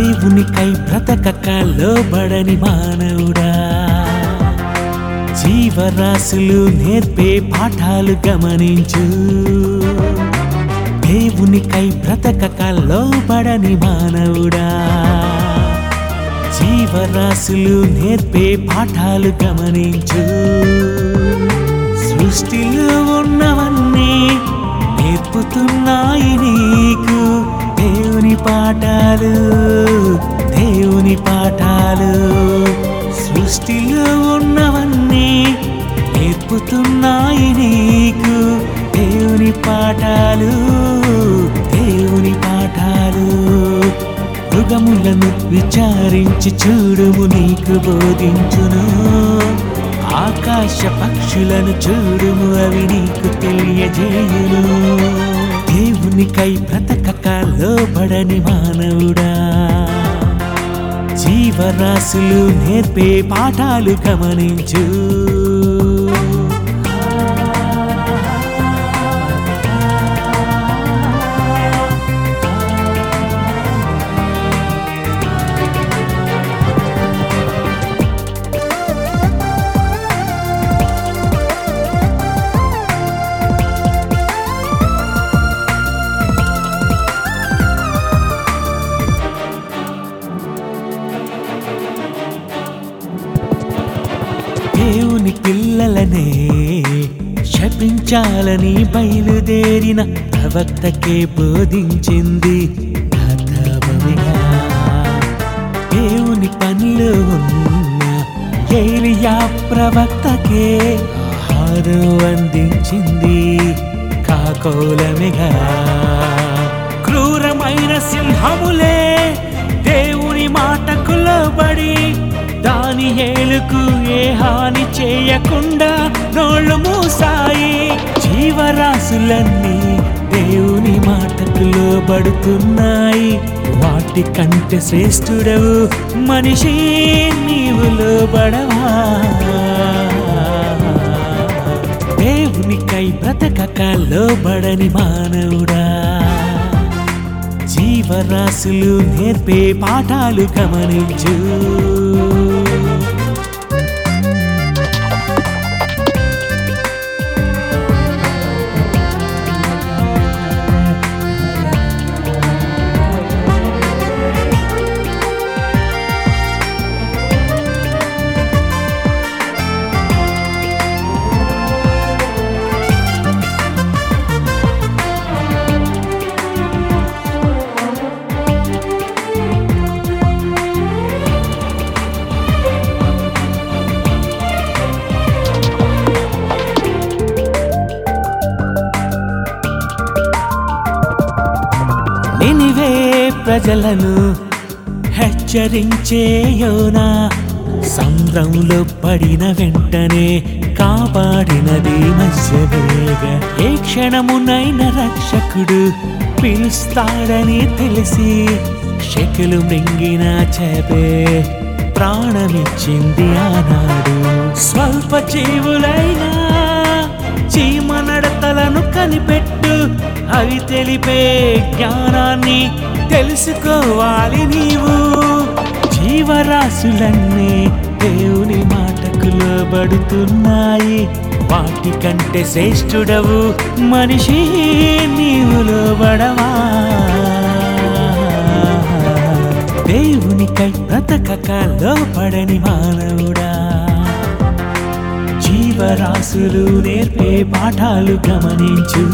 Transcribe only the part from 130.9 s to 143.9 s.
మాటకు లోబడుతున్నాయి వాటి కంటే శ్రేష్ఠుడవు మనిషి నీవు లోబడవా దేవునికై బ్రతకక